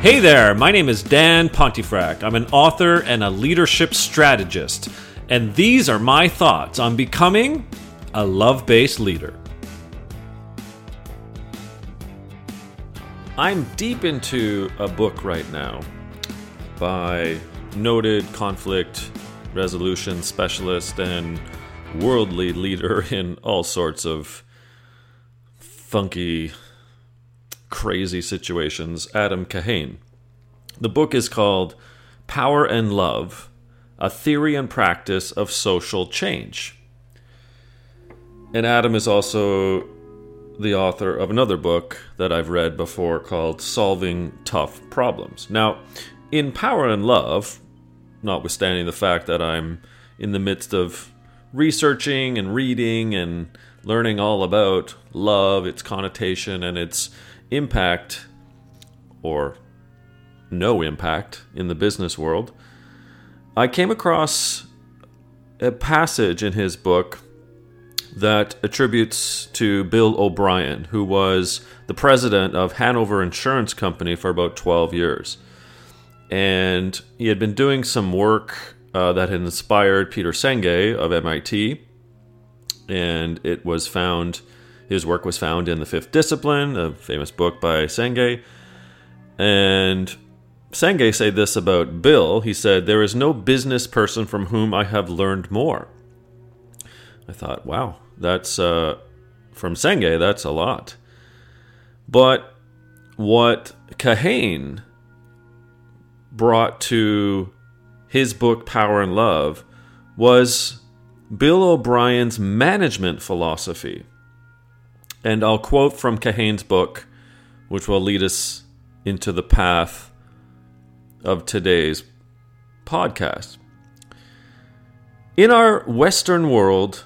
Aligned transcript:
Hey 0.00 0.20
there, 0.20 0.54
my 0.54 0.70
name 0.70 0.88
is 0.88 1.02
Dan 1.02 1.48
Pontefract. 1.48 2.22
I'm 2.22 2.36
an 2.36 2.46
author 2.52 3.02
and 3.02 3.24
a 3.24 3.28
leadership 3.28 3.94
strategist, 3.94 4.88
and 5.28 5.52
these 5.56 5.88
are 5.88 5.98
my 5.98 6.28
thoughts 6.28 6.78
on 6.78 6.94
becoming 6.94 7.66
a 8.14 8.24
love 8.24 8.64
based 8.64 9.00
leader. 9.00 9.34
I'm 13.36 13.64
deep 13.74 14.04
into 14.04 14.70
a 14.78 14.86
book 14.86 15.24
right 15.24 15.50
now 15.50 15.80
by 16.78 17.36
noted 17.74 18.24
conflict 18.32 19.10
resolution 19.52 20.22
specialist 20.22 21.00
and 21.00 21.40
worldly 21.96 22.52
leader 22.52 23.04
in 23.10 23.34
all 23.42 23.64
sorts 23.64 24.06
of 24.06 24.44
funky 25.56 26.52
crazy 27.78 28.20
situations, 28.20 29.06
Adam 29.14 29.46
Kahane. 29.46 29.98
The 30.80 30.88
book 30.88 31.14
is 31.14 31.28
called 31.28 31.76
Power 32.26 32.64
and 32.64 32.92
Love 32.92 33.48
A 34.00 34.10
Theory 34.10 34.56
and 34.56 34.68
Practice 34.68 35.30
of 35.30 35.52
Social 35.52 36.08
Change. 36.08 36.76
And 38.52 38.66
Adam 38.66 38.96
is 38.96 39.06
also 39.06 39.86
the 40.58 40.74
author 40.74 41.16
of 41.16 41.30
another 41.30 41.56
book 41.56 42.02
that 42.16 42.32
I've 42.32 42.48
read 42.48 42.76
before 42.76 43.20
called 43.20 43.62
Solving 43.62 44.36
Tough 44.44 44.80
Problems. 44.90 45.48
Now, 45.48 45.78
in 46.32 46.50
Power 46.50 46.88
and 46.88 47.06
Love, 47.06 47.60
notwithstanding 48.24 48.86
the 48.86 48.92
fact 48.92 49.28
that 49.28 49.40
I'm 49.40 49.80
in 50.18 50.32
the 50.32 50.40
midst 50.40 50.74
of 50.74 51.12
researching 51.52 52.38
and 52.38 52.52
reading 52.52 53.14
and 53.14 53.56
learning 53.84 54.18
all 54.18 54.42
about 54.42 54.96
love, 55.12 55.64
its 55.64 55.80
connotation, 55.80 56.64
and 56.64 56.76
its 56.76 57.10
impact 57.50 58.26
or 59.22 59.56
no 60.50 60.82
impact 60.82 61.42
in 61.54 61.68
the 61.68 61.74
business 61.74 62.16
world, 62.16 62.52
I 63.56 63.68
came 63.68 63.90
across 63.90 64.66
a 65.60 65.72
passage 65.72 66.42
in 66.42 66.52
his 66.52 66.76
book 66.76 67.18
that 68.14 68.56
attributes 68.62 69.46
to 69.46 69.84
Bill 69.84 70.20
O'Brien, 70.20 70.84
who 70.84 71.04
was 71.04 71.60
the 71.86 71.94
president 71.94 72.54
of 72.54 72.72
Hanover 72.72 73.22
Insurance 73.22 73.74
Company 73.74 74.14
for 74.14 74.30
about 74.30 74.56
12 74.56 74.94
years. 74.94 75.38
And 76.30 77.00
he 77.16 77.28
had 77.28 77.38
been 77.38 77.54
doing 77.54 77.84
some 77.84 78.12
work 78.12 78.76
uh, 78.94 79.12
that 79.12 79.28
had 79.28 79.40
inspired 79.40 80.10
Peter 80.10 80.32
Senge 80.32 80.94
of 80.94 81.12
MIT. 81.12 81.80
And 82.88 83.40
it 83.44 83.64
was 83.64 83.86
found 83.86 84.40
his 84.88 85.04
work 85.04 85.24
was 85.24 85.36
found 85.36 85.68
in 85.68 85.80
The 85.80 85.86
Fifth 85.86 86.10
Discipline, 86.10 86.76
a 86.76 86.92
famous 86.92 87.30
book 87.30 87.60
by 87.60 87.84
Senge. 87.84 88.42
And 89.38 90.16
Senge 90.72 91.14
said 91.14 91.36
this 91.36 91.56
about 91.56 92.02
Bill. 92.02 92.40
He 92.40 92.54
said, 92.54 92.86
There 92.86 93.02
is 93.02 93.14
no 93.14 93.32
business 93.32 93.86
person 93.86 94.26
from 94.26 94.46
whom 94.46 94.72
I 94.72 94.84
have 94.84 95.10
learned 95.10 95.50
more. 95.50 95.88
I 97.28 97.32
thought, 97.32 97.66
wow, 97.66 97.96
that's 98.16 98.58
uh, 98.58 98.96
from 99.52 99.74
Senge, 99.74 100.18
that's 100.18 100.44
a 100.44 100.50
lot. 100.50 100.96
But 102.08 102.54
what 103.16 103.72
Kahane 103.92 104.82
brought 106.32 106.80
to 106.82 107.52
his 108.08 108.32
book, 108.32 108.64
Power 108.64 109.02
and 109.02 109.14
Love, 109.14 109.64
was 110.16 110.80
Bill 111.36 111.62
O'Brien's 111.62 112.38
management 112.38 113.20
philosophy. 113.20 114.06
And 115.24 115.42
I'll 115.42 115.58
quote 115.58 115.98
from 115.98 116.18
Kahane's 116.18 116.62
book, 116.62 117.06
which 117.68 117.88
will 117.88 118.00
lead 118.00 118.22
us 118.22 118.62
into 119.04 119.32
the 119.32 119.42
path 119.42 120.10
of 121.24 121.44
today's 121.44 122.04
podcast. 122.84 123.58
In 125.36 125.50
our 125.50 125.84
Western 125.86 126.50
world, 126.50 127.04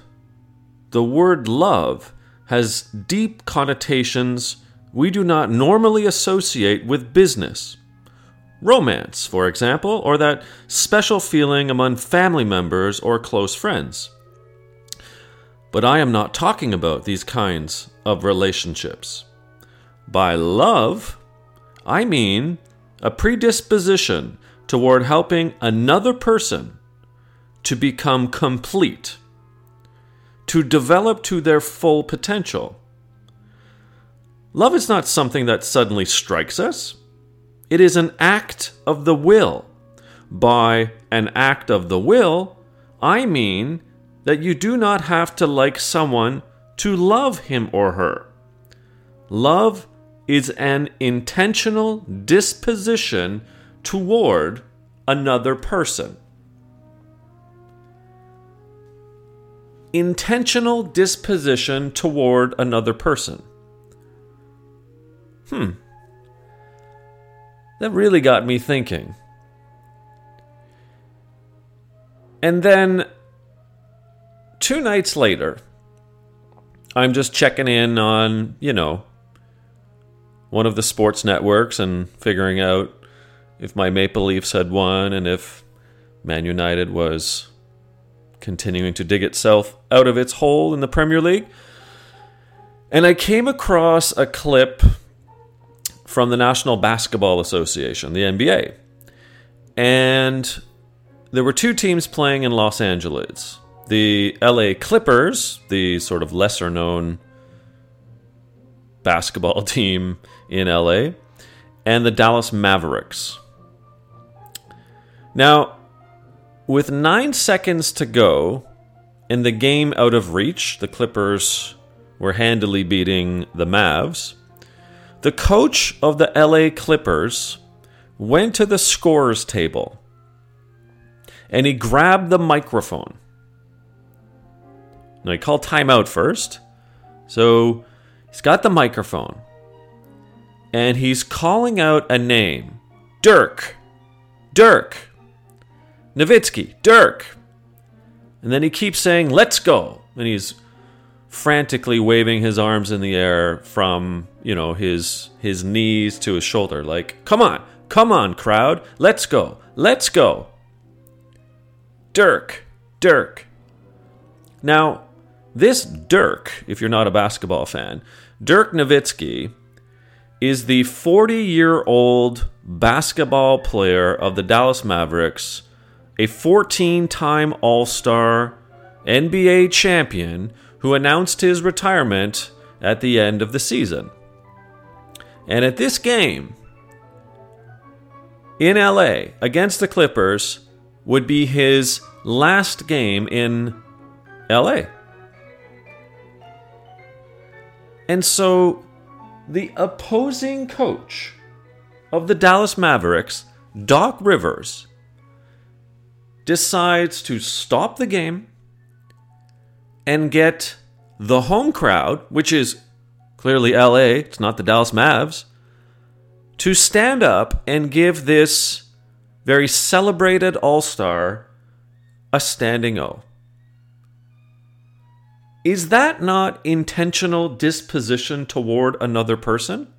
the 0.91 1.03
word 1.03 1.47
love 1.47 2.13
has 2.45 2.83
deep 2.83 3.45
connotations 3.45 4.57
we 4.93 5.09
do 5.09 5.23
not 5.23 5.49
normally 5.49 6.05
associate 6.05 6.85
with 6.85 7.13
business. 7.13 7.77
Romance, 8.61 9.25
for 9.25 9.47
example, 9.47 10.01
or 10.05 10.17
that 10.17 10.43
special 10.67 11.19
feeling 11.19 11.69
among 11.69 11.95
family 11.95 12.45
members 12.45 12.99
or 12.99 13.19
close 13.19 13.55
friends. 13.55 14.09
But 15.73 15.83
I 15.83 15.97
am 15.97 16.11
not 16.11 16.35
talking 16.35 16.71
about 16.71 17.03
these 17.03 17.23
kinds 17.23 17.89
of 18.05 18.23
relationships. 18.23 19.25
By 20.07 20.35
love, 20.35 21.17
I 21.83 22.05
mean 22.05 22.59
a 23.01 23.09
predisposition 23.09 24.37
toward 24.67 25.01
helping 25.01 25.55
another 25.59 26.13
person 26.13 26.77
to 27.63 27.75
become 27.75 28.27
complete, 28.27 29.17
to 30.45 30.61
develop 30.61 31.23
to 31.23 31.41
their 31.41 31.59
full 31.59 32.03
potential. 32.03 32.79
Love 34.53 34.75
is 34.75 34.87
not 34.87 35.07
something 35.07 35.47
that 35.47 35.63
suddenly 35.63 36.05
strikes 36.05 36.59
us. 36.59 36.97
It 37.71 37.81
is 37.81 37.95
an 37.95 38.13
act 38.19 38.73
of 38.85 39.05
the 39.05 39.15
will. 39.15 39.65
By 40.29 40.91
an 41.09 41.29
act 41.29 41.71
of 41.71 41.89
the 41.89 41.99
will, 41.99 42.59
I 43.01 43.25
mean 43.25 43.81
that 44.23 44.41
you 44.41 44.53
do 44.53 44.77
not 44.77 45.01
have 45.01 45.35
to 45.35 45.47
like 45.47 45.79
someone 45.79 46.43
to 46.77 46.95
love 46.95 47.39
him 47.39 47.69
or 47.71 47.93
her. 47.93 48.25
Love 49.29 49.87
is 50.27 50.49
an 50.51 50.89
intentional 50.99 51.99
disposition 51.99 53.41
toward 53.83 54.61
another 55.07 55.55
person. 55.55 56.17
Intentional 59.91 60.81
disposition 60.81 61.91
toward 61.91 62.55
another 62.57 62.93
person. 62.93 63.43
Hmm. 65.49 65.71
That 67.79 67.91
really 67.91 68.21
got 68.21 68.45
me 68.45 68.57
thinking. 68.57 69.13
And 72.41 72.63
then 72.63 73.05
two 74.63 74.79
nights 74.79 75.17
later, 75.17 75.57
I'm 76.95 77.11
just 77.11 77.33
checking 77.33 77.67
in 77.67 77.97
on, 77.99 78.55
you 78.61 78.71
know, 78.71 79.03
one 80.51 80.65
of 80.65 80.75
the 80.75 80.81
sports 80.81 81.25
networks 81.25 81.79
and 81.79 82.09
figuring 82.11 82.61
out 82.61 82.93
if 83.59 83.75
my 83.75 83.89
Maple 83.89 84.23
Leafs 84.25 84.53
had 84.53 84.71
won 84.71 85.11
and 85.11 85.27
if 85.27 85.65
Man 86.23 86.45
United 86.45 86.91
was 86.91 87.49
continuing 88.39 88.93
to 88.93 89.03
dig 89.03 89.21
itself 89.21 89.75
out 89.91 90.07
of 90.07 90.17
its 90.17 90.33
hole 90.33 90.73
in 90.73 90.79
the 90.79 90.87
Premier 90.87 91.19
League. 91.19 91.47
And 92.89 93.05
I 93.05 93.15
came 93.15 93.49
across 93.49 94.15
a 94.15 94.25
clip 94.25 94.81
from 96.05 96.29
the 96.29 96.37
National 96.37 96.77
Basketball 96.77 97.41
Association, 97.41 98.13
the 98.13 98.21
NBA. 98.21 98.75
And 99.75 100.61
there 101.31 101.43
were 101.43 101.51
two 101.51 101.73
teams 101.73 102.07
playing 102.07 102.43
in 102.43 102.51
Los 102.53 102.79
Angeles 102.79 103.59
the 103.87 104.37
LA 104.41 104.73
Clippers, 104.79 105.59
the 105.69 105.99
sort 105.99 106.23
of 106.23 106.33
lesser 106.33 106.69
known 106.69 107.19
basketball 109.03 109.61
team 109.63 110.19
in 110.49 110.67
LA, 110.67 111.11
and 111.85 112.05
the 112.05 112.11
Dallas 112.11 112.53
Mavericks. 112.53 113.39
Now, 115.35 115.77
with 116.67 116.91
nine 116.91 117.33
seconds 117.33 117.91
to 117.93 118.05
go, 118.05 118.65
and 119.29 119.45
the 119.45 119.51
game 119.51 119.93
out 119.97 120.13
of 120.13 120.33
reach, 120.33 120.79
the 120.79 120.87
Clippers 120.87 121.75
were 122.19 122.33
handily 122.33 122.83
beating 122.83 123.45
the 123.55 123.65
Mavs. 123.65 124.35
The 125.21 125.31
coach 125.31 125.97
of 126.01 126.17
the 126.17 126.31
LA 126.35 126.69
Clippers 126.73 127.57
went 128.17 128.55
to 128.55 128.65
the 128.65 128.77
scorers 128.77 129.43
table 129.43 129.99
and 131.49 131.65
he 131.65 131.73
grabbed 131.73 132.29
the 132.29 132.39
microphone 132.39 133.17
now 135.23 135.31
he 135.31 135.37
called 135.37 135.63
timeout 135.63 136.07
first. 136.07 136.59
So 137.27 137.85
he's 138.29 138.41
got 138.41 138.63
the 138.63 138.69
microphone. 138.69 139.39
And 140.73 140.97
he's 140.97 141.23
calling 141.23 141.79
out 141.79 142.11
a 142.11 142.17
name. 142.17 142.79
Dirk. 143.21 143.75
Dirk. 144.53 144.97
Nowitzki. 146.15 146.75
Dirk. 146.81 147.37
And 148.41 148.51
then 148.51 148.63
he 148.63 148.69
keeps 148.69 148.99
saying, 148.99 149.29
let's 149.29 149.59
go. 149.59 150.01
And 150.15 150.27
he's 150.27 150.55
frantically 151.33 151.99
waving 151.99 152.41
his 152.41 152.59
arms 152.59 152.91
in 152.91 153.01
the 153.01 153.15
air 153.15 153.57
from, 153.63 154.27
you 154.43 154.53
know, 154.53 154.73
his 154.73 155.31
his 155.39 155.63
knees 155.63 156.19
to 156.19 156.33
his 156.33 156.43
shoulder. 156.43 156.83
Like, 156.83 157.25
come 157.25 157.41
on, 157.41 157.63
come 157.89 158.11
on, 158.11 158.35
crowd, 158.35 158.83
let's 158.99 159.25
go, 159.25 159.57
let's 159.75 160.09
go. 160.09 160.47
Dirk, 162.13 162.65
Dirk. 162.99 163.47
Now, 164.61 165.05
this 165.55 165.85
Dirk, 165.85 166.63
if 166.67 166.81
you're 166.81 166.89
not 166.89 167.07
a 167.07 167.11
basketball 167.11 167.65
fan, 167.65 168.01
Dirk 168.43 168.71
Nowitzki 168.71 169.53
is 170.41 170.65
the 170.65 170.83
40 170.83 171.35
year 171.35 171.83
old 171.83 172.49
basketball 172.63 173.59
player 173.59 174.13
of 174.13 174.35
the 174.35 174.43
Dallas 174.43 174.83
Mavericks, 174.83 175.63
a 176.19 176.27
14 176.27 177.07
time 177.07 177.53
All 177.61 177.85
Star 177.85 178.57
NBA 179.05 179.71
champion 179.71 180.51
who 180.79 180.93
announced 180.93 181.41
his 181.41 181.61
retirement 181.61 182.51
at 182.81 183.01
the 183.01 183.19
end 183.19 183.41
of 183.41 183.51
the 183.51 183.59
season. 183.59 184.09
And 185.47 185.63
at 185.63 185.77
this 185.77 185.97
game 185.97 186.55
in 188.59 188.77
LA 188.77 189.31
against 189.41 189.79
the 189.79 189.87
Clippers 189.87 190.67
would 191.05 191.27
be 191.27 191.45
his 191.45 192.01
last 192.23 192.87
game 192.87 193.27
in 193.29 193.81
LA. 194.49 194.83
And 198.07 198.23
so 198.23 198.85
the 199.47 199.71
opposing 199.75 200.67
coach 200.67 201.33
of 202.11 202.27
the 202.27 202.35
Dallas 202.35 202.77
Mavericks, 202.77 203.45
Doc 203.85 204.17
Rivers, 204.21 204.87
decides 206.45 207.21
to 207.23 207.39
stop 207.39 207.97
the 207.97 208.05
game 208.05 208.47
and 210.05 210.31
get 210.31 210.75
the 211.19 211.41
home 211.41 211.71
crowd, 211.71 212.25
which 212.29 212.51
is 212.51 212.81
clearly 213.37 213.73
LA, 213.73 214.19
it's 214.19 214.39
not 214.39 214.57
the 214.57 214.63
Dallas 214.63 214.91
Mavs, 214.91 215.45
to 216.57 216.73
stand 216.73 217.23
up 217.23 217.63
and 217.67 217.91
give 217.91 218.25
this 218.25 218.83
very 219.45 219.67
celebrated 219.67 220.55
All 220.57 220.81
Star 220.81 221.47
a 222.31 222.39
standing 222.39 222.97
O. 222.99 223.23
Is 225.63 225.89
that 225.89 226.21
not 226.21 226.59
intentional 226.65 227.49
disposition 227.49 228.45
toward 228.45 228.97
another 229.01 229.37
person? 229.37 229.93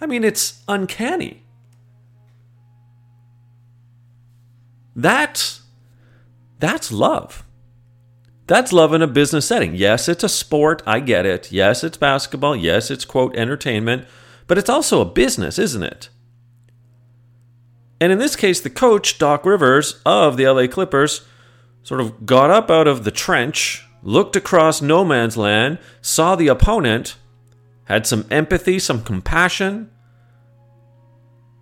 I 0.00 0.06
mean, 0.06 0.24
it's 0.24 0.62
uncanny. 0.68 1.42
That, 4.94 5.58
that's 6.58 6.92
love. 6.92 7.44
That's 8.46 8.72
love 8.72 8.92
in 8.92 9.02
a 9.02 9.06
business 9.06 9.46
setting. 9.46 9.74
Yes, 9.74 10.08
it's 10.08 10.24
a 10.24 10.28
sport. 10.28 10.82
I 10.86 11.00
get 11.00 11.24
it. 11.26 11.50
Yes, 11.50 11.82
it's 11.82 11.96
basketball. 11.96 12.54
Yes, 12.54 12.90
it's 12.90 13.04
quote 13.04 13.34
entertainment. 13.36 14.06
But 14.46 14.58
it's 14.58 14.68
also 14.68 15.00
a 15.00 15.06
business, 15.06 15.58
isn't 15.58 15.82
it? 15.82 16.08
And 18.00 18.12
in 18.12 18.18
this 18.18 18.36
case, 18.36 18.60
the 18.60 18.70
coach, 18.70 19.18
Doc 19.18 19.46
Rivers 19.46 20.02
of 20.04 20.36
the 20.36 20.48
LA 20.48 20.66
Clippers, 20.66 21.24
sort 21.82 22.00
of 22.00 22.26
got 22.26 22.50
up 22.50 22.70
out 22.70 22.88
of 22.88 23.04
the 23.04 23.12
trench 23.12 23.86
looked 24.02 24.36
across 24.36 24.82
no 24.82 25.04
man's 25.04 25.36
land, 25.36 25.78
saw 26.00 26.34
the 26.34 26.48
opponent, 26.48 27.16
had 27.84 28.06
some 28.06 28.26
empathy, 28.30 28.78
some 28.78 29.02
compassion, 29.02 29.90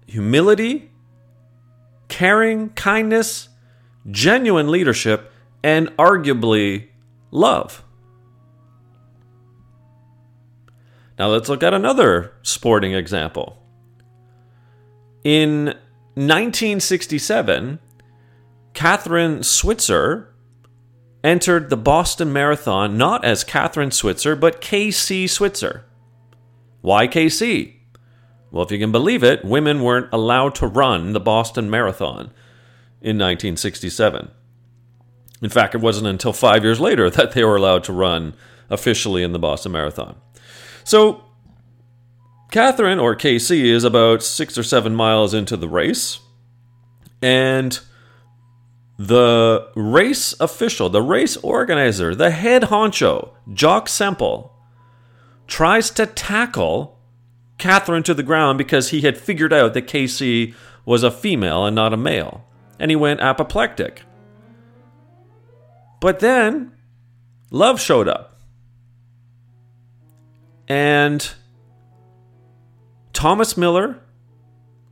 humility, 0.06 0.90
caring, 2.08 2.70
kindness, 2.70 3.48
genuine 4.10 4.70
leadership, 4.70 5.32
and 5.62 5.88
arguably 5.96 6.88
love. 7.30 7.84
Now 11.18 11.28
let's 11.28 11.48
look 11.50 11.62
at 11.62 11.74
another 11.74 12.32
sporting 12.42 12.94
example. 12.94 13.58
In 15.22 15.66
1967, 16.14 17.78
Kathrine 18.72 19.44
Switzer 19.44 20.32
entered 21.22 21.70
the 21.70 21.76
Boston 21.76 22.32
Marathon 22.32 22.96
not 22.96 23.24
as 23.24 23.44
Kathrine 23.44 23.92
Switzer, 23.92 24.34
but 24.34 24.60
KC 24.60 25.28
Switzer. 25.28 25.84
Why 26.80 27.06
KC? 27.06 27.74
Well, 28.50 28.64
if 28.64 28.72
you 28.72 28.78
can 28.78 28.92
believe 28.92 29.22
it, 29.22 29.44
women 29.44 29.82
weren't 29.82 30.12
allowed 30.12 30.54
to 30.56 30.66
run 30.66 31.12
the 31.12 31.20
Boston 31.20 31.70
Marathon 31.70 32.32
in 33.00 33.16
1967. 33.16 34.30
In 35.42 35.50
fact, 35.50 35.74
it 35.74 35.80
wasn't 35.80 36.06
until 36.06 36.32
five 36.32 36.64
years 36.64 36.80
later 36.80 37.08
that 37.10 37.32
they 37.32 37.44
were 37.44 37.56
allowed 37.56 37.84
to 37.84 37.92
run 37.92 38.34
officially 38.68 39.22
in 39.22 39.32
the 39.32 39.38
Boston 39.38 39.72
Marathon. 39.72 40.16
So, 40.84 41.24
Kathrine, 42.50 43.00
or 43.00 43.14
KC, 43.14 43.64
is 43.64 43.84
about 43.84 44.22
six 44.22 44.58
or 44.58 44.62
seven 44.62 44.94
miles 44.94 45.34
into 45.34 45.56
the 45.56 45.68
race. 45.68 46.20
And 47.22 47.78
the 49.00 49.66
race 49.74 50.34
official, 50.40 50.90
the 50.90 51.00
race 51.00 51.38
organizer, 51.38 52.14
the 52.14 52.30
head 52.30 52.64
honcho, 52.64 53.30
Jock 53.50 53.88
Semple, 53.88 54.54
tries 55.46 55.88
to 55.92 56.04
tackle 56.04 56.98
Kathrine 57.58 58.04
to 58.04 58.12
the 58.12 58.22
ground 58.22 58.58
because 58.58 58.90
he 58.90 59.00
had 59.00 59.16
figured 59.16 59.54
out 59.54 59.72
that 59.72 59.86
KC 59.86 60.54
was 60.84 61.02
a 61.02 61.10
female 61.10 61.64
and 61.64 61.74
not 61.74 61.94
a 61.94 61.96
male. 61.96 62.44
And 62.78 62.90
he 62.90 62.96
went 62.96 63.20
apoplectic. 63.20 64.02
But 65.98 66.20
then 66.20 66.72
Love 67.50 67.80
showed 67.80 68.06
up. 68.06 68.38
And 70.68 71.32
Thomas 73.14 73.56
Miller, 73.56 74.02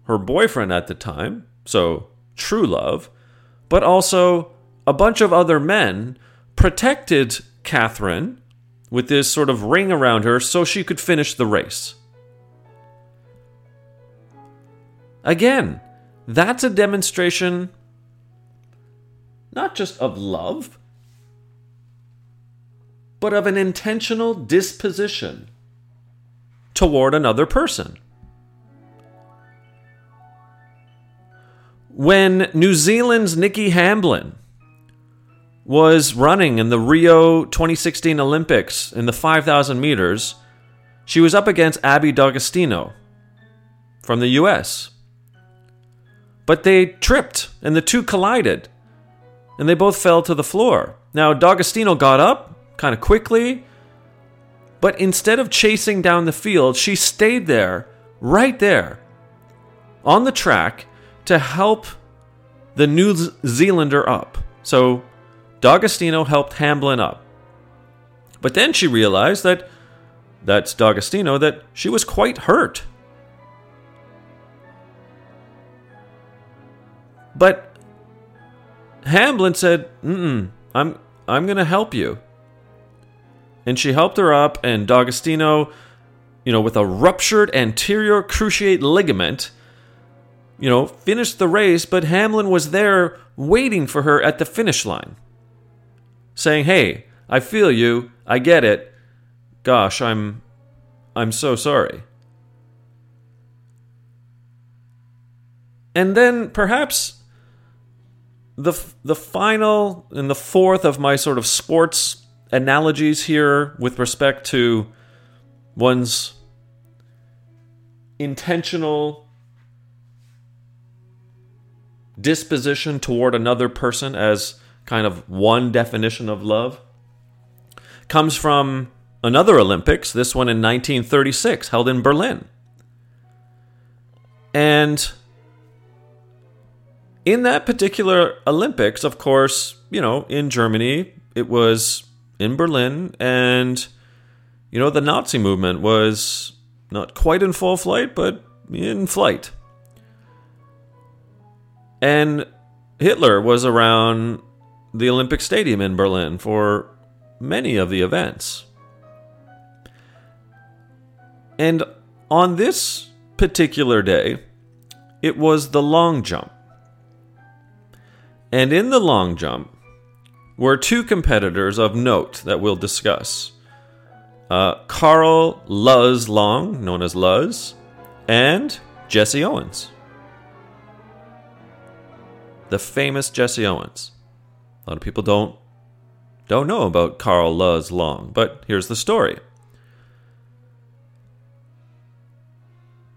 her 0.05 0.16
boyfriend 0.16 0.72
at 0.72 0.87
the 0.87 0.94
time, 0.94 1.46
so 1.66 2.08
true 2.37 2.66
love, 2.66 3.10
but 3.69 3.82
also 3.82 4.50
a 4.87 4.93
bunch 4.93 5.20
of 5.20 5.32
other 5.32 5.61
men 5.61 6.19
protected 6.56 7.38
Kathrine 7.62 8.38
with 8.91 9.09
this 9.09 9.31
sort 9.31 9.50
of 9.50 9.65
ring 9.65 9.93
around 9.93 10.25
her 10.25 10.41
so 10.41 10.65
she 10.65 10.82
could 10.82 11.00
finish 11.00 11.35
the 11.35 11.47
race. 11.47 11.94
Again, 15.25 15.81
that's 16.26 16.65
a 16.65 16.70
demonstration 16.70 17.70
not 19.53 19.75
just 19.75 19.99
of 19.99 20.17
love, 20.17 20.79
but 23.20 23.32
of 23.32 23.47
an 23.47 23.56
intentional 23.56 24.35
disposition 24.35 25.49
toward 26.75 27.15
another 27.15 27.47
person. 27.47 27.99
When 31.99 32.49
New 32.55 32.75
Zealand's 32.75 33.37
Nikki 33.37 33.71
Hamblin 33.71 34.37
was 35.65 36.15
running 36.15 36.59
in 36.59 36.69
the 36.69 36.79
Rio 36.79 37.45
2016 37.45 38.21
Olympics 38.21 38.93
in 38.93 39.06
the 39.06 39.12
5,000 39.12 39.81
meters, 39.81 40.37
she 41.05 41.21
was 41.21 41.35
up 41.35 41.49
against 41.49 41.81
Abbey 41.83 42.12
D'Agostino 42.12 42.93
from 44.05 44.20
the 44.20 44.29
US. 44.29 44.91
But 46.46 46.63
they 46.63 46.87
tripped 46.87 47.49
and 47.63 47.75
the 47.75 47.82
two 47.82 48.05
collided 48.05 48.69
and 49.58 49.69
they 49.69 49.75
both 49.75 49.96
fell 49.96 50.22
to 50.22 50.37
the 50.37 50.44
floor. 50.44 50.94
Now, 51.13 51.32
D'Agostino 51.34 51.96
got 51.96 52.20
up 52.20 52.77
kind 52.77 52.94
of 52.94 53.01
quickly, 53.01 53.65
but 54.81 55.01
instead 55.01 55.41
of 55.41 55.51
chasing 55.51 56.01
down 56.01 56.27
the 56.27 56.32
field, 56.32 56.77
she 56.77 56.94
stayed 56.94 57.49
there, 57.49 57.89
right 58.20 58.56
there, 58.61 59.01
on 60.05 60.22
the 60.22 60.31
track, 60.31 60.84
to 61.29 61.39
help 61.39 61.87
the 62.79 62.87
New 62.87 63.13
Zealander 63.44 64.08
up. 64.08 64.39
So 64.63 65.03
D'Agostino 65.61 66.23
helped 66.23 66.55
Hamblin 66.55 67.01
up. 67.01 67.25
But 68.41 68.55
then 68.55 68.73
she 68.73 68.87
realized 68.87 69.43
that 69.43 69.69
that's 70.44 70.75
D'Agostino 70.75 71.39
that 71.39 71.65
she 71.73 71.89
was 71.89 72.05
quite 72.05 72.39
hurt. 72.39 72.85
But 77.35 77.77
Hamblin 79.05 79.55
said, 79.55 79.89
Mm-mm, 80.05 80.51
I'm 80.73 81.01
I'm 81.27 81.49
gonna 81.49 81.65
help 81.65 81.94
you. 81.94 82.19
And 83.67 83.77
she 83.77 83.93
helped 83.93 84.19
her 84.19 84.32
up, 84.32 84.56
and 84.63 84.87
D'Agostino, 84.87 85.73
you 86.44 86.53
know, 86.53 86.61
with 86.61 86.77
a 86.77 86.87
ruptured 86.87 87.53
anterior 87.55 88.23
cruciate 88.23 88.82
ligament, 88.82 89.51
you 90.58 90.69
know, 90.69 90.86
finished 90.86 91.38
the 91.38 91.48
race, 91.48 91.84
but 91.84 92.05
Hamblin 92.05 92.50
was 92.50 92.70
there 92.70 93.19
waiting 93.36 93.86
for 93.86 94.03
her 94.03 94.22
at 94.22 94.38
the 94.38 94.44
finish 94.44 94.84
line, 94.84 95.17
saying, 96.34 96.65
"Hey, 96.65 97.06
I 97.29 97.41
feel 97.41 97.70
you. 97.70 98.10
I 98.27 98.38
get 98.38 98.65
it. 98.65 98.93
Gosh, 99.62 100.00
I'm 100.03 100.43
I'm 101.15 101.32
so 101.32 101.55
sorry." 101.55 102.03
And 105.94 106.17
then 106.17 106.50
perhaps 106.50 107.22
the 108.56 108.72
the 109.05 109.15
final 109.15 110.06
and 110.10 110.29
the 110.29 110.34
fourth 110.34 110.84
of 110.84 110.98
my 110.98 111.15
sort 111.15 111.38
of 111.38 111.46
sports 111.46 112.27
analogies 112.50 113.24
here 113.24 113.77
with 113.79 113.98
respect 113.98 114.44
to 114.46 114.86
one's 115.77 116.34
intentional 118.19 119.28
disposition 122.20 123.01
toward 123.01 123.34
another 123.34 123.69
person 123.69 124.15
as 124.15 124.60
kind 124.87 125.06
of 125.06 125.29
one 125.29 125.70
definition 125.70 126.29
of 126.29 126.43
love 126.43 126.81
comes 128.08 128.37
from 128.37 128.91
another 129.22 129.58
Olympics, 129.58 130.13
this 130.13 130.34
one 130.34 130.48
in 130.48 130.63
1936, 130.63 131.69
held 131.69 131.89
in 131.89 132.01
Berlin. 132.01 132.48
And 134.55 135.10
in 137.25 137.43
that 137.43 137.67
particular 137.67 138.39
Olympics, 138.46 139.05
of 139.05 139.19
course, 139.19 139.77
you 139.91 140.01
know, 140.01 140.25
in 140.29 140.51
Germany, 140.51 141.13
it 141.34 141.48
was 141.48 142.05
in 142.39 142.56
Berlin, 142.56 143.15
and, 143.20 143.87
you 144.70 144.79
know, 144.79 144.91
the 144.91 145.01
Nazi 145.01 145.39
movement 145.39 145.81
was 145.81 146.53
not 146.91 147.15
quite 147.15 147.43
in 147.43 147.53
full 147.53 147.77
flight, 147.77 148.15
but 148.15 148.43
in 148.72 149.06
flight. 149.06 149.51
And 152.00 152.46
Hitler 152.98 153.40
was 153.40 153.64
around 153.64 154.40
the 154.94 155.10
Olympic 155.10 155.40
Stadium 155.40 155.81
in 155.81 155.96
Berlin 155.96 156.38
for 156.38 156.96
many 157.40 157.76
of 157.76 157.90
the 157.90 158.00
events. 158.00 158.64
And 161.58 161.82
on 162.31 162.56
this 162.56 163.08
particular 163.36 164.02
day, 164.02 164.40
it 165.22 165.36
was 165.36 165.70
the 165.70 165.82
long 165.82 166.22
jump. 166.22 166.52
And 168.52 168.72
in 168.72 168.90
the 168.90 169.00
long 169.00 169.36
jump 169.36 169.76
were 170.56 170.76
two 170.76 171.02
competitors 171.02 171.78
of 171.78 171.94
note 171.94 172.43
that 172.44 172.60
we'll 172.60 172.76
discuss 172.76 173.52
uh, 174.50 174.76
Carl 174.86 175.62
Luz 175.67 176.28
Long, 176.28 176.82
known 176.84 177.02
as 177.02 177.14
Luz, 177.14 177.74
and 178.28 178.78
Jesse 179.08 179.44
Owens. 179.44 179.90
The 182.70 182.79
famous 182.79 183.31
Jesse 183.31 183.67
Owens. 183.67 184.13
A 184.87 184.91
lot 184.91 184.96
of 184.96 185.03
people 185.03 185.22
don't 185.22 185.56
don't 186.48 186.67
know 186.67 186.82
about 186.82 187.19
Carl 187.19 187.55
Luz 187.55 187.93
Long, 187.93 188.31
but 188.32 188.65
here's 188.67 188.89
the 188.89 188.96
story. 188.96 189.39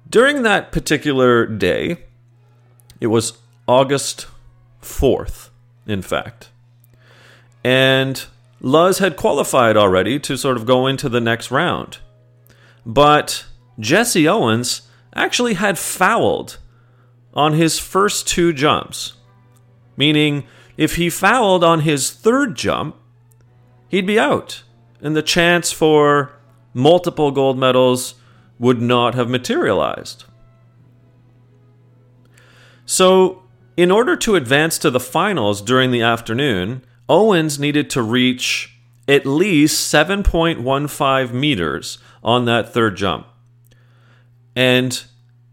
During 0.09 0.43
that 0.43 0.73
particular 0.73 1.45
day, 1.45 1.99
it 2.99 3.07
was 3.07 3.37
August 3.67 4.27
4th, 4.81 5.49
in 5.87 6.01
fact. 6.01 6.49
And 7.63 8.25
Luz 8.59 8.97
had 8.97 9.15
qualified 9.15 9.77
already 9.77 10.19
to 10.19 10.35
sort 10.35 10.57
of 10.57 10.65
go 10.65 10.85
into 10.85 11.07
the 11.07 11.21
next 11.21 11.49
round. 11.49 11.99
But 12.85 13.45
Jesse 13.79 14.27
Owens 14.27 14.81
actually 15.15 15.53
had 15.53 15.79
fouled 15.79 16.57
on 17.33 17.53
his 17.53 17.79
first 17.79 18.27
two 18.27 18.51
jumps, 18.51 19.13
meaning 19.97 20.45
if 20.77 20.95
he 20.95 21.09
fouled 21.09 21.63
on 21.63 21.81
his 21.81 22.11
third 22.11 22.55
jump, 22.55 22.95
he'd 23.89 24.07
be 24.07 24.19
out, 24.19 24.63
and 25.01 25.15
the 25.15 25.21
chance 25.21 25.71
for 25.71 26.31
multiple 26.73 27.31
gold 27.31 27.57
medals 27.57 28.15
would 28.59 28.81
not 28.81 29.15
have 29.15 29.29
materialized. 29.29 30.25
So, 32.85 33.43
in 33.77 33.89
order 33.89 34.15
to 34.17 34.35
advance 34.35 34.77
to 34.79 34.89
the 34.89 34.99
finals 34.99 35.61
during 35.61 35.91
the 35.91 36.01
afternoon, 36.01 36.83
Owens 37.07 37.59
needed 37.59 37.89
to 37.91 38.01
reach 38.01 38.77
at 39.07 39.25
least 39.25 39.93
7.15 39.93 41.33
meters 41.33 41.97
on 42.23 42.45
that 42.45 42.73
third 42.73 42.95
jump. 42.95 43.27
And 44.55 45.03